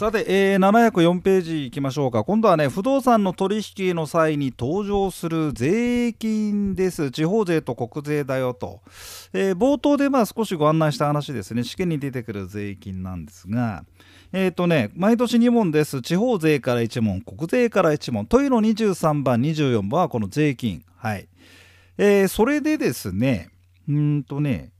[0.00, 2.24] さて、えー、704ページいきましょうか。
[2.24, 7.10] 今度はね不動産の取引の際に登場する税金です。
[7.10, 8.80] 地方税と国税だよと、
[9.34, 11.64] えー、冒頭でまあ少しご案内した話ですね。
[11.64, 13.84] 試験に出てくる税金なんですが。
[14.32, 16.00] えっ、ー、とね毎年2問です。
[16.00, 18.24] 地方税から1問国税から1問。
[18.24, 20.82] というの23番24番はこの税金。
[20.96, 21.28] はい。
[21.98, 23.50] えー、それでですね
[23.86, 24.70] うんとね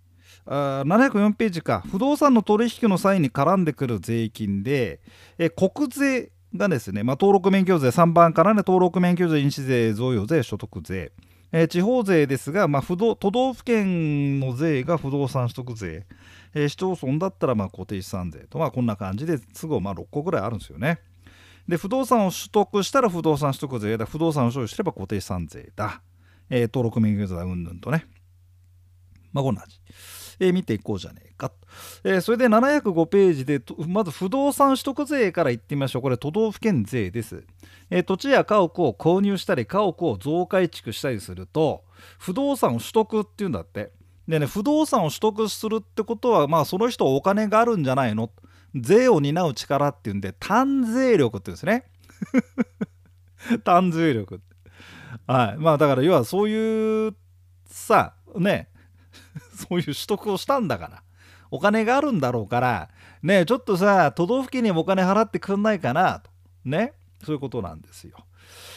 [0.52, 1.84] あ704ページか。
[1.92, 5.00] 不動産の取引の際に絡んでくる税金で、
[5.38, 11.12] え国税がですね、まあ、登録免許税3番からね登録免許税印紙税贈与税所得税、
[11.52, 16.06] えー、地方税ですが、まあ、不動都道府県の税が不動産取得税、
[16.54, 20.98] えー、市町村だったらまあ固定資産税と、まあ、こんな感じで都合まあ6個ぐらいあるんですよね。
[21.68, 26.02] で不動産を取得したら不動産取得税だ不動産を所有すれば固定資産税だ、
[26.48, 28.06] えー、登録免許税だうんぬんとね。
[29.32, 29.78] まあこんな感じ。
[30.40, 31.52] え、見ていこうじゃねえか、
[32.02, 36.02] え、それで705ページでまず不動産取得税からいってみましょう。
[36.02, 37.44] これ都道府県税です、
[37.90, 41.84] え、土地や家屋を購入したり家屋を増改築したりすると
[42.18, 43.92] 不動産を取得っていうんだって。
[44.28, 48.30] でね不動産を取得するってことはまあその人お金があるんじゃないの？
[48.76, 51.84] 税を担う力っていうんで単税力って言うんですね。
[53.64, 54.40] 単税力
[55.26, 55.56] はい。
[55.58, 57.16] まあだから要はそういう
[57.66, 58.68] さね
[59.54, 61.02] そういう取得をしたんだから。
[61.52, 62.90] お金があるんだろうから
[63.24, 66.30] ねちょっとさ都道府県にもお金払ってくんないかなと。
[66.64, 66.94] ね。
[67.24, 68.16] そういうことなんですよ。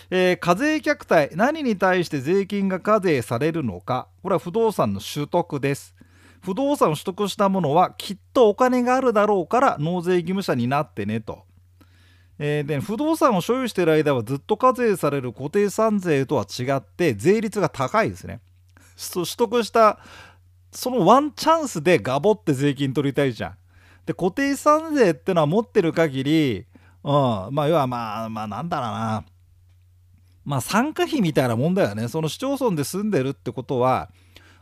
[0.10, 4.08] えー、課税客体何に対して税金が課税されるのか。
[4.22, 5.96] これは不動産の取得です。
[6.44, 11.44] 不動産を取得したものはきっとお金があるだろうから納税義務者になってねと、
[12.38, 18.42] えー、で不動産を所有している間はずっと課税される固定資産税とは違って税率が高いですね。
[19.12, 20.00] 取得した
[20.72, 23.56] そのワンチャンスでガボって税金取りたいじゃん。
[24.06, 26.66] で固定資産税ってのは持ってる限り、
[27.04, 27.12] うん、
[27.52, 29.26] まあ要はまあまあなんだろうな。
[30.46, 32.08] まあ参加費みたいなもんだよね。
[32.08, 34.10] その市町村で住んでるってことは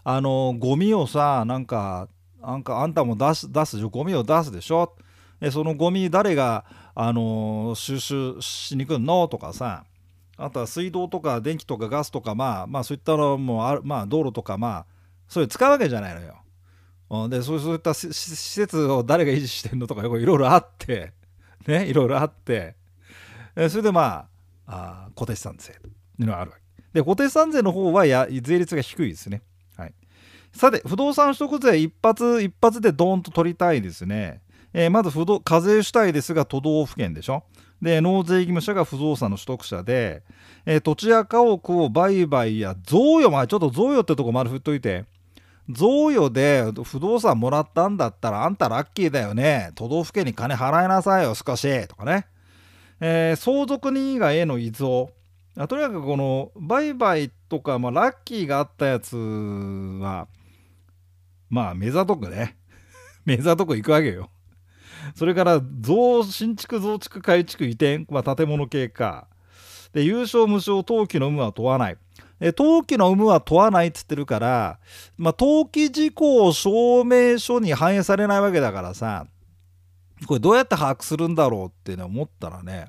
[0.04, 2.08] あのゴミをさなんか
[2.42, 3.90] なんかあんたも出す出すでしょ？
[3.90, 4.96] ゴミを出すでしょ？
[5.40, 9.28] えそのゴミ誰があの収集しに来んの？
[9.28, 9.86] とかさ。
[10.44, 14.86] あとは水道とか電気とかガスとかまあまあそういったのもあるまあ道路とかまあ
[15.28, 16.42] それ使うわけじゃないのよ。
[17.12, 21.14] うん、でそういった施設を誰が維持してんのとかいろいろあって
[21.68, 22.76] ねいろいろあって
[23.70, 24.28] それでま
[24.66, 25.92] ああ固定資産税とい
[26.24, 26.64] うのがあるわけ。
[26.94, 29.44] で固定資産税の方はや税率が低いですね。
[29.78, 29.94] はい、
[30.54, 34.42] さて不動産取得税一発一発でドーンと取りたいですね。
[34.74, 37.44] えー、まず不動課税主体ですが都道府県でしょ。
[37.82, 40.24] で納税義務者が不動産の取得者で、
[40.66, 45.06] えー、土地や家屋を売買や贈与まあちょっと贈与ってとこまで振っといて
[45.70, 49.72] 贈与で不動産もらったんだったらあんたラッキーだよね。
[49.76, 51.88] 都道府県に金払いなさいよ少し。
[51.88, 52.28] とかね、
[53.00, 55.12] えー、相続人以外への遺贈。
[55.68, 60.28] とにかくこの売買とか、まあ、ラッキーがあったやつは
[61.50, 62.58] まあ目ざとくね。
[63.26, 64.30] 目ざとく行くわけよ。
[65.16, 69.28] それから増新築増築改築移転、まあ、建物系か
[69.94, 71.98] で優勝無償登記の有無は問わない。
[72.42, 74.80] 登記の有無は問わないっつってるから、
[75.16, 79.28] まあ、登記事項証明書に反映されないわけだからさ
[80.26, 82.88] これどうやって把握するんだろうってね思ったらね。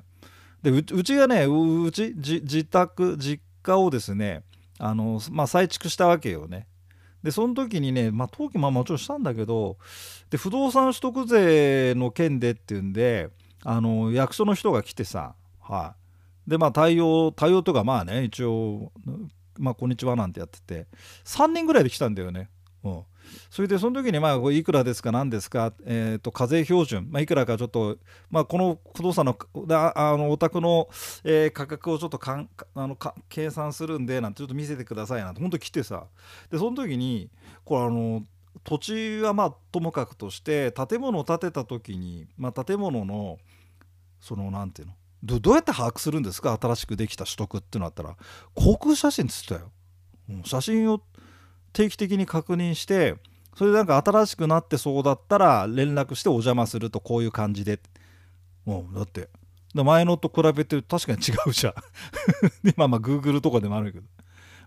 [0.63, 4.43] でうちがねうち自宅実家をですね
[4.79, 6.67] あの、まあ、再築したわけよね。
[7.23, 9.77] でその時にね、まあ、登記ももちろんしたんだけど
[10.29, 13.29] で不動産取得税の件でっていうんで
[13.63, 15.95] あの役所の人が来てさ、は
[16.47, 18.91] い、でまあ対応対応とかまあね一応
[19.59, 20.87] まあ、こんにちはなんてやってて、
[21.25, 22.49] 3人ぐらいで来たんだよね。
[22.83, 23.03] うん。
[23.49, 27.97] それでその時にまあいくらですか何ですか、えー、と課税標準、まあ、いくらかちょっと、
[28.29, 29.37] まあ、この不動産の
[29.95, 30.89] あのお宅の、
[31.23, 36.05] えー、価格をちょっとかんあのか計算するんでなんてちょっと見せてくださいなんて本当来てさ。
[36.51, 37.29] でその時に
[37.65, 38.23] これあの
[38.63, 43.39] 土地はまあともかくとして建物を建てた時に、まあ、建物の
[44.19, 44.93] その何ていうの
[45.23, 46.57] どどうやって把握するんですか？
[46.61, 48.15] 新しくできた取得ってなったら
[48.53, 49.71] 航空写真っつったよ、
[50.43, 51.01] 写真を
[51.73, 53.15] 定期的に確認して
[53.55, 57.79] それでなんか新しくなってそうだったら連絡してお邪魔するとこういう感じで。
[58.65, 59.29] も、う、だって
[59.73, 61.73] 前のと比べて確かに違うじゃん。
[62.77, 64.05] まあまあ Google とかでもあるけど。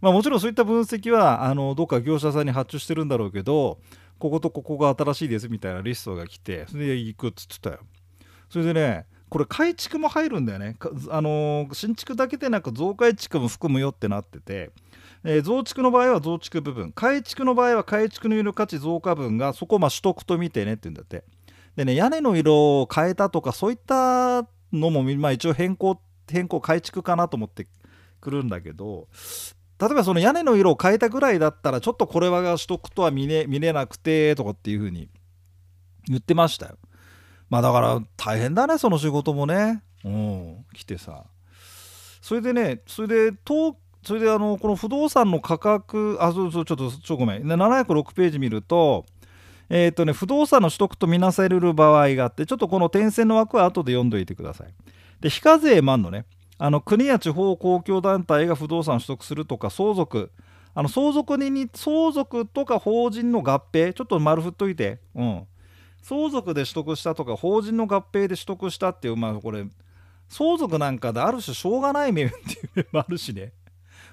[0.00, 3.78] まあもちろんそういった分析はあのどっか業者さんに発注してるんだろうけど
[4.18, 7.78] こことここが新しいですみたいなリストが来てそれで行くっつってたよ。
[8.50, 10.76] それでねこれ改築も入るんだよね。
[11.10, 14.70] あのー、新築だけでなく増改築も含むよってなってて、
[15.28, 16.92] えー、増築の場合は増築部分。
[16.92, 21.24] 改築の場合は改築の有価値増加分がそこをま取得と見てねって言うんだって。
[21.74, 26.00] でね屋根の色を変えたとかそういったのも、まあ、一応変更
[26.30, 27.66] 変更改築かなと思って
[28.20, 29.08] くるんだけど
[29.80, 35.08] 例えばその屋根の色を変えたぐらいだったらちょっとこれは取得とは見れ見れなくてとかっていう風に
[36.08, 36.78] 言ってましたよ。
[37.50, 39.82] まあだから大変だねその仕事もね。
[40.04, 41.24] うん来てさ。
[42.22, 43.74] それでねそれで東
[44.06, 47.42] それであのこの不動産の価格あそうそうちょっとちょごめん。
[47.42, 49.04] 706ページ見ると
[49.68, 54.68] え、ー、とね不動産の取得とみなされる場合があってちょっとこの点線の枠は後で読んどいてください。
[55.20, 56.24] で非課税満のね
[56.58, 60.30] あの国や地方公共団体が不動産を取得するとか相続
[60.74, 65.46] あの相続人に相続とか法人の合併ちょっと丸振っといて、うん、
[66.00, 69.64] 相続で取得したとか法人の合併で取得したっていうまあこれ
[70.28, 72.36] 相続なんかである種しょうがない面 ってい
[72.66, 73.52] う面もあるしね。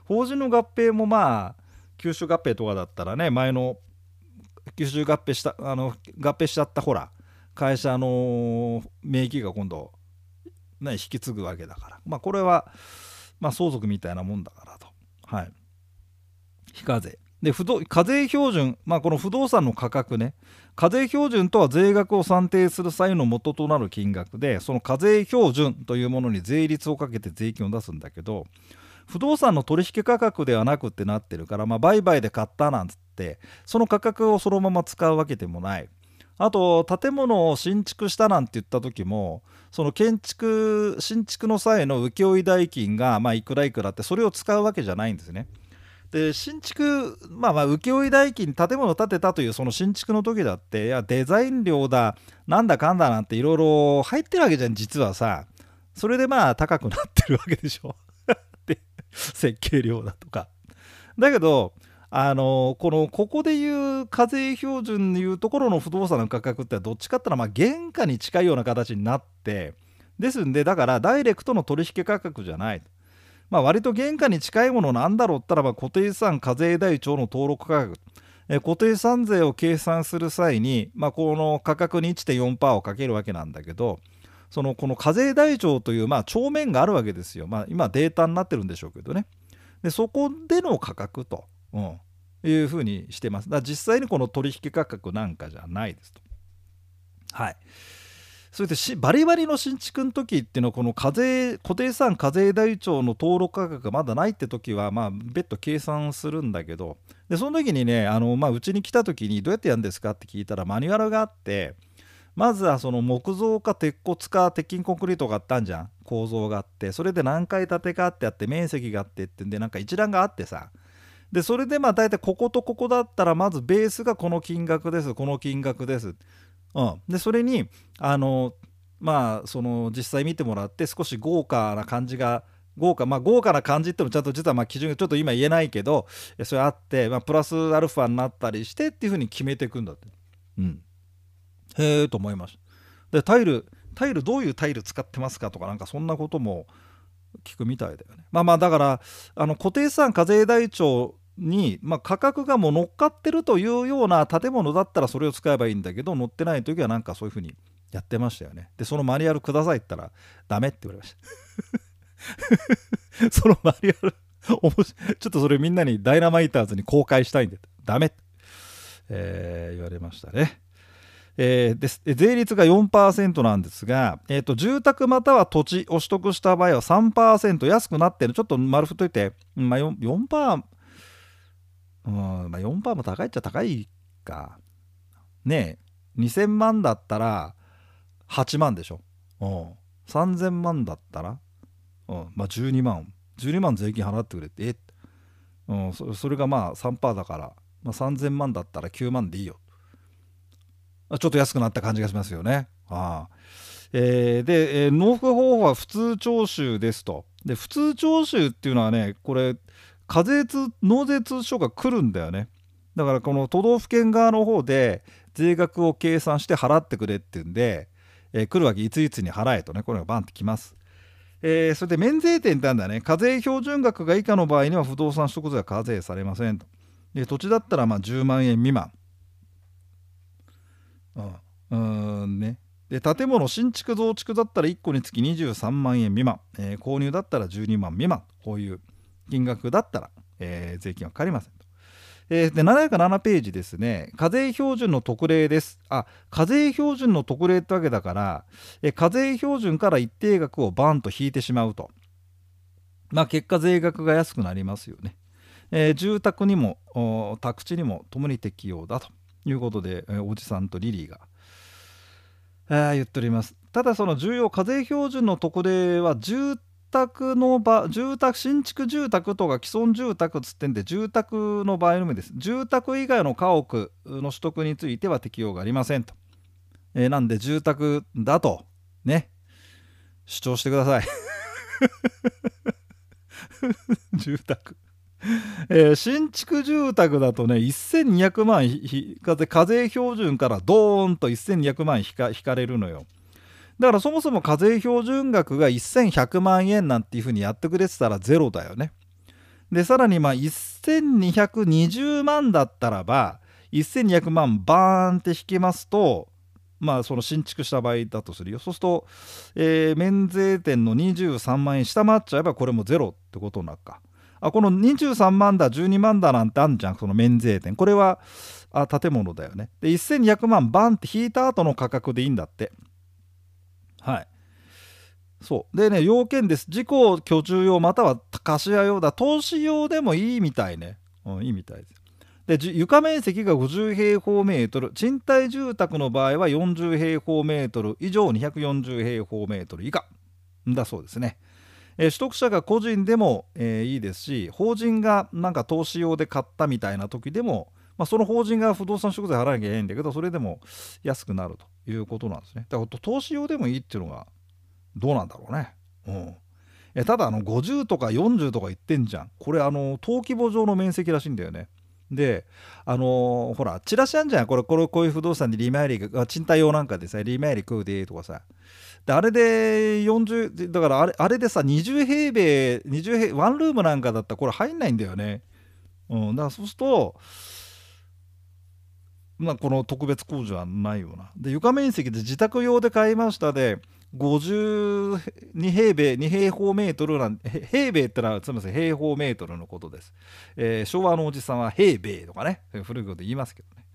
[0.05, 1.63] 法人の合併もまあ
[1.97, 3.77] 吸収合併とかだったらね前の
[4.75, 7.09] 吸収合併したあの合併しちゃったほら
[7.55, 9.91] 会社の名義が今度
[10.83, 12.67] ね、引き継ぐわけだから、まあ、これは、
[13.39, 14.87] まあ、相続みたいなもんだからと。
[15.25, 15.51] はい。
[16.73, 17.17] 非課税。
[17.41, 20.33] で、不動課税標準、まあ、この不動産の価格ね、
[20.75, 28.45] 課税標準とは税額を算定する際の元となる金額で、その課税標準というものに税率をかけて税金を出すんだけど、
[29.13, 35.89] 不動産の取引価格ではなくってなってるから、まあ、売買で買ったなんつって、その価格をそのまま使うわけでもない。
[36.39, 45.47] あと建物を新築したなんて言った時もその建築新築の際の請負代金がまあいくらいくらってそれを使うわけじゃないんですね。
[46.09, 52.17] で新築まあまあ請負代金建物建てたというその新築の時だっていやデザイン料だ
[52.47, 55.45] なんだかんだなんていろいろ入ってるわけじゃん実はさ
[55.93, 57.95] それでまあ高くなってるわけでしょ
[59.33, 60.47] 設計料だとか
[61.17, 61.73] だけど
[62.09, 69.73] あのこのここでいう課税標準でいうところの不動産の価格ってどっちかっていうとまあ原価に近いような形になって
[70.19, 72.83] ですんでだからダイレクトの取引価格じゃない。
[73.49, 77.99] まあ、割と原価に近いものなんだろうったらば固定資産課税台帳の登録価格
[78.49, 83.99] え固定資産税を計算する際に、まあ、この価格に1.4%をかけるわけなんだけど
[84.53, 89.25] そのこの課税台帳という、まあ、帳面があるわけですよ、まあ、今データになってるんでしょうけどね
[89.81, 91.99] でそこでの価格とうん、
[92.43, 93.49] いうふうにしてます。
[93.49, 96.21] だ実際にこの取引価格なんかじゃないですと。
[97.33, 97.55] はい。
[98.51, 106.97] それでしバリバリの新築の時っていうのはこの課税固定資産課税台帳の登録価格がまだないって時はまあ別途計算するんだけど
[107.27, 111.73] でその時にねあのまあうちに来た時にどうやってやるんですかって聞いたらマニュアルがあって
[112.35, 115.89] まずはその木造か鉄骨か鉄筋コンクリートがあったんじゃん。
[116.03, 120.69] 構造があってそれで何階建てかってあって面積があってってんでなんか一覧があってさ。
[121.31, 125.15] でそれでまあ大体こことここだったらまずベースがこの金額です。
[125.15, 126.13] この金額です、
[126.75, 128.53] うん、でそれにあの
[128.99, 132.43] まあその実際見てもらって少し豪華な感じが
[132.77, 136.05] 豪華まあ豪華な感じってもちゃんと実はまあ基準がちょっと今言えないけど
[136.43, 140.07] それあって、まあ、プラスアルファになったりしてっていうふうに決めていくんだって。
[140.59, 140.81] うん。
[141.77, 142.57] へえと思いまし
[143.11, 146.67] たでタイルタイルどういうタイル使ってますかとかなんかそんなことも
[147.43, 148.25] 聞くみたいだよね。
[148.31, 149.01] まあまあだから
[149.35, 157.55] あの固定資産課税台帳に、まあ、価格がもう乗っかってるというような建物だったらそれを使えばいいんだけど乗ってない時はなんかそういうふうに
[157.91, 158.69] やってましたよね。
[158.77, 160.11] でそのマニュアルくださいって言ったら
[160.47, 161.15] ダメって言われまし
[163.19, 163.29] た。
[163.31, 164.15] そのマニュアル
[165.19, 168.15] ちょっとそれみんなにダイナマイターズに公開したいんでダメって、
[169.09, 170.62] えー、言われましたね。
[171.37, 180.63] えー、です税率が4%なんですが、えーと、住宅または土地を取得した場合は3%安くなってるちょっと丸太っといて、まあ4、4%
[182.05, 183.87] うん、まあ、4%も高いっちゃ高い
[184.23, 184.59] か。
[185.45, 185.79] ね
[186.17, 187.55] え、2000万だったら
[188.29, 189.01] 8万でしょ。
[189.39, 189.73] うん。
[190.07, 191.39] 3000万だったら、
[192.07, 193.11] うん、まあ12万。
[193.37, 194.75] 12万税金払ってくれて、え
[195.67, 199.59] うん、そそれがまあ3%だから、まあ、3000万だったら9万でいいよ。
[201.09, 202.67] ちょっと安くなった感じがしますよね。
[202.89, 203.27] あ
[203.91, 207.25] えー、で、えー、納付方法は普通徴収ですと。
[207.45, 209.55] で、普通徴収っていうのはね、これ、
[210.07, 212.49] 課税通納税通知書が来るんだよね。
[212.95, 217.87] だからこの都道府県側の方で税額を計算して払ってくれっていうんで、
[218.33, 220.75] えー、来るわけいついつに払えとねこれがバンってきます、
[221.41, 223.01] えー、それで免税店ってあるんだね。
[223.01, 226.65] 課税標準額が以下の場合には不動産取得税は課税されませんと。
[227.13, 228.91] で土地だったらまあ10万円未満。
[231.71, 232.39] うん。
[232.39, 232.57] ね。
[232.89, 238.23] で建物新築増築だったら1個につき23万円未満、えー、購入だったら12万未満。
[238.43, 238.79] こういう
[239.29, 241.63] 金額だったら、えー、税金はかかりませんと。
[242.29, 244.11] えー、で707ページですね。
[244.15, 245.79] 課税標準の特例です。
[245.89, 248.45] あ課税標準の特例ってわけだから、
[248.81, 251.89] え、課税標準から一定額をバンと引いてしまうと。
[253.11, 255.15] まあ結果税額が安くなりますよね、
[255.69, 259.09] え、住宅にも宅地にもともに適用だと。
[259.45, 261.19] いうことで、えー、おじさんとリリーが、
[262.69, 263.55] えー、言っております。
[263.71, 266.57] ただその重要課税標準の特例は住
[266.91, 272.31] 宅の場住宅新築住宅とか既存住宅つってんで住宅の場合のみです。
[272.35, 276.13] 住宅以外の家屋の取得については適用がありませんと、
[276.93, 278.65] えー、なんで住宅だと
[279.05, 279.29] ね
[280.25, 281.03] 主張してください。
[284.13, 284.77] 住宅。
[285.69, 288.67] えー、新築住宅だとね1200万
[289.47, 293.05] 課税標準からドーンと1200万引か引かれるのよ。
[293.79, 298.91] だからそもそも課税標準額が1100万円なんていうふうにやってくれてたらゼロだよね。
[299.71, 303.39] でさらにまあ1220万だったらば
[303.71, 306.27] 1200万バーンって引きますと
[306.79, 308.59] まあその新築した場合だとするよ。
[308.59, 309.07] そうすると、
[309.55, 313.99] えー、免税店の23万円下回っちゃえばこれもゼロってことになるか。
[314.45, 317.77] あこの23万だ12万だなんてあんじゃんその免税店。
[317.77, 318.19] これは
[318.71, 319.69] あ建物だよね。
[319.79, 322.73] で1200万バンって引いた後の価格でいいんだって。
[324.01, 324.27] はい。
[325.41, 325.77] そう。
[325.77, 326.65] でね要件です。
[326.67, 326.87] 自己
[327.23, 329.13] 居住用または貸家用だ。
[329.13, 334.91] 投資用でもいいみたいね、うん、いいみたいですで床面積が50平方メートル。
[334.93, 340.05] 賃貸住宅の場合は40平方メートル以上240平方メートル以下。
[340.67, 341.37] だそうですね。
[341.97, 350.59] えー、取得者が個人でも、えー、いいですし法人がなんか投資用で買ったみたいな時でも、まあ、その法人が不動産所得税払わなきゃいけないんだけどそれでも
[351.03, 352.65] 安くなるということなんですね。
[352.69, 354.27] だから投資用でもいいっていうのが
[354.95, 355.73] どうなんだろうね。
[356.07, 356.35] うん。
[356.95, 359.31] えただあの50とか40とか言ってんじゃん。
[359.39, 361.67] これあの登記簿上の面積らしいんだよね。
[362.11, 362.45] で
[362.85, 364.45] あのー、ほらチラシあんじゃん。
[364.45, 368.41] これこれこういう不動産で利回りが賃貸用なんかでさ利回り食うでとかさ。
[369.05, 375.41] であれで40だからあれあれでさ20平米20平ワンルームなんかだったらこれ入んないんだよね、
[376.09, 377.15] うん、だからそうすると
[379.43, 381.31] まあ、この特別工事はないような。
[381.35, 383.79] で床面積で自宅用で買いましたで
[384.15, 385.19] 52
[385.71, 387.39] 平米2平方メートルなん
[387.71, 390.13] 平米ってのはすみません平方メートルのことです、
[390.55, 392.61] えー、昭和のおじさんは平米とかね。
[392.83, 393.85] 古いこと言いますけどね、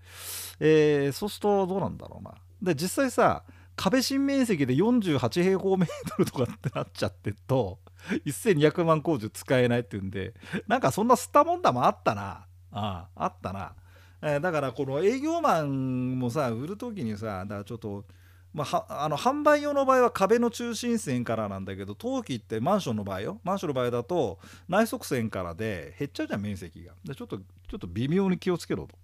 [0.59, 2.35] えー、そうするとどうなんだろうな。
[2.61, 3.43] で実際さ
[3.75, 7.79] 壁新面積で48平方メートルとかってなっちゃってと
[8.25, 10.33] 1200万工事使えないっていうんで
[10.67, 12.45] なんかそんな吸ったもんだもあったな。
[12.71, 13.73] あああったな、
[14.21, 18.05] え、だからこの営業マンもさ売る時にさだからちょっと
[18.53, 23.39] まあ、あの販売用の場合は壁の中心線からなんだけど陶器ってマンションの場合よ。
[23.43, 26.93] マンションの場合だと内側線からで減っちゃうじゃん面積が。
[27.05, 28.97] でちょっとちょっと微妙に気をつけろと。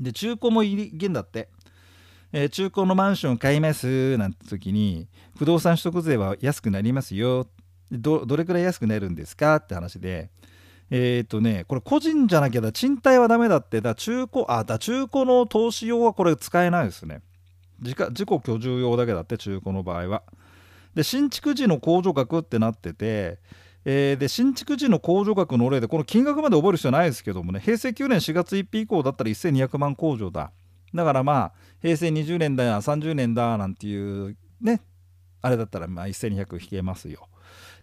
[0.00, 1.48] で中古もいけんだって。
[2.32, 5.06] えー、中古のマンション買いますなんて時に
[5.38, 7.46] 不動産取得税は安くなりますよ。
[7.92, 10.30] どれくらい安くなるんですかって話で。
[10.90, 17.20] えっ、ー、とねこれ個人じゃなきゃだ賃貸はダメだってだ中古あだ中古の投資用はこれ使えないですね。
[17.80, 20.22] 自自己居住用だけだって中古の場合は。
[20.94, 23.38] で新築時の控除額ってなってて
[23.84, 30.52] えー、で新築時の控除額の例でこの金額まで覚える必要ないですけどもね平成9年4月1日以降だったら1200万控除だ。
[30.94, 34.80] だからまあ平成20年だ30年だなんていうね
[35.42, 37.28] あれだったらまあ1200引けますよ。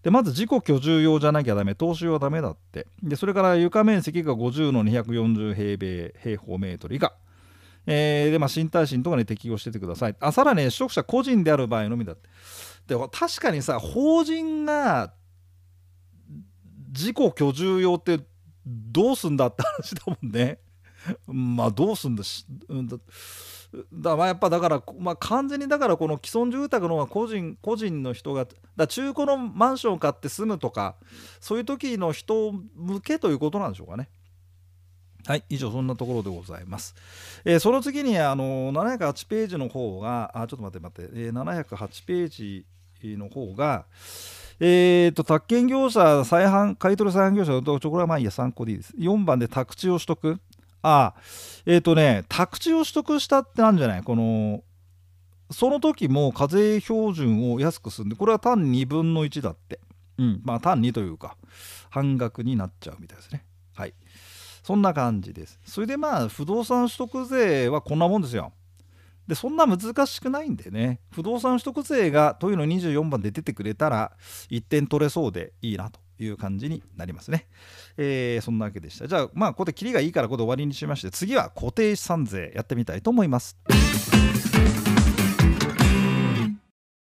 [0.02, 2.86] でまず自己居住用じゃなきゃダメ投資用はダメだって。
[3.02, 7.14] でそれから床面積が50の240平米平方メートル以下、
[7.86, 10.16] えー、でまあ新耐震とかに適用しててください。
[10.18, 12.28] あさらに、取得者個人である場合のみだって。
[12.88, 15.14] で確かにさ法人が
[16.88, 18.18] 自己居住用って
[18.66, 20.58] どうすんだって話だもんね。
[21.26, 22.96] まあどうすんだし、うんだ
[23.92, 30.96] だまあやっぱだから、まあ、完全にだからこの既存住宅の個人個人の人がだ中古のマンションを買って住むとか
[31.40, 34.08] そういう時の人向けということなんでしょうかね。
[35.24, 36.94] はい以上そんなところでございます。
[37.44, 42.66] えー、その次にあの708ページの方があちょっと待って待って、えー、708ページ
[43.16, 43.86] の方が
[44.64, 48.94] えーと、宅建業者再販買取再販業者のところはまあいいや参考でいいです。
[48.96, 50.38] 4番で宅地を取得
[50.82, 51.14] あ
[51.64, 54.02] えっ、ー、とね宅地を取得したってなんじゃない？
[54.02, 54.62] この
[55.50, 59.80] その時も課税標準を安くするんでこれは単2分の1だって。
[60.18, 60.40] うん。
[60.44, 61.36] まあ単2というか
[61.90, 63.44] 半額になっちゃうみたいですね。
[63.74, 63.94] はい。
[64.62, 65.58] そんな感じです。
[65.64, 68.52] それでまあ不動産取得税はこんなもんですよ。
[69.26, 71.00] でそんな難しくないんでね。
[71.10, 74.12] 不動産取得税がというの24番で出てくれたら
[74.50, 77.46] 1点取れそうでいいなという感じになりますね。
[77.96, 79.06] えー、そんなわけでした。
[79.06, 83.56] じゃあまあここでキリがいいからここで終わりにしまして次は固定資産税やってみたいと思います。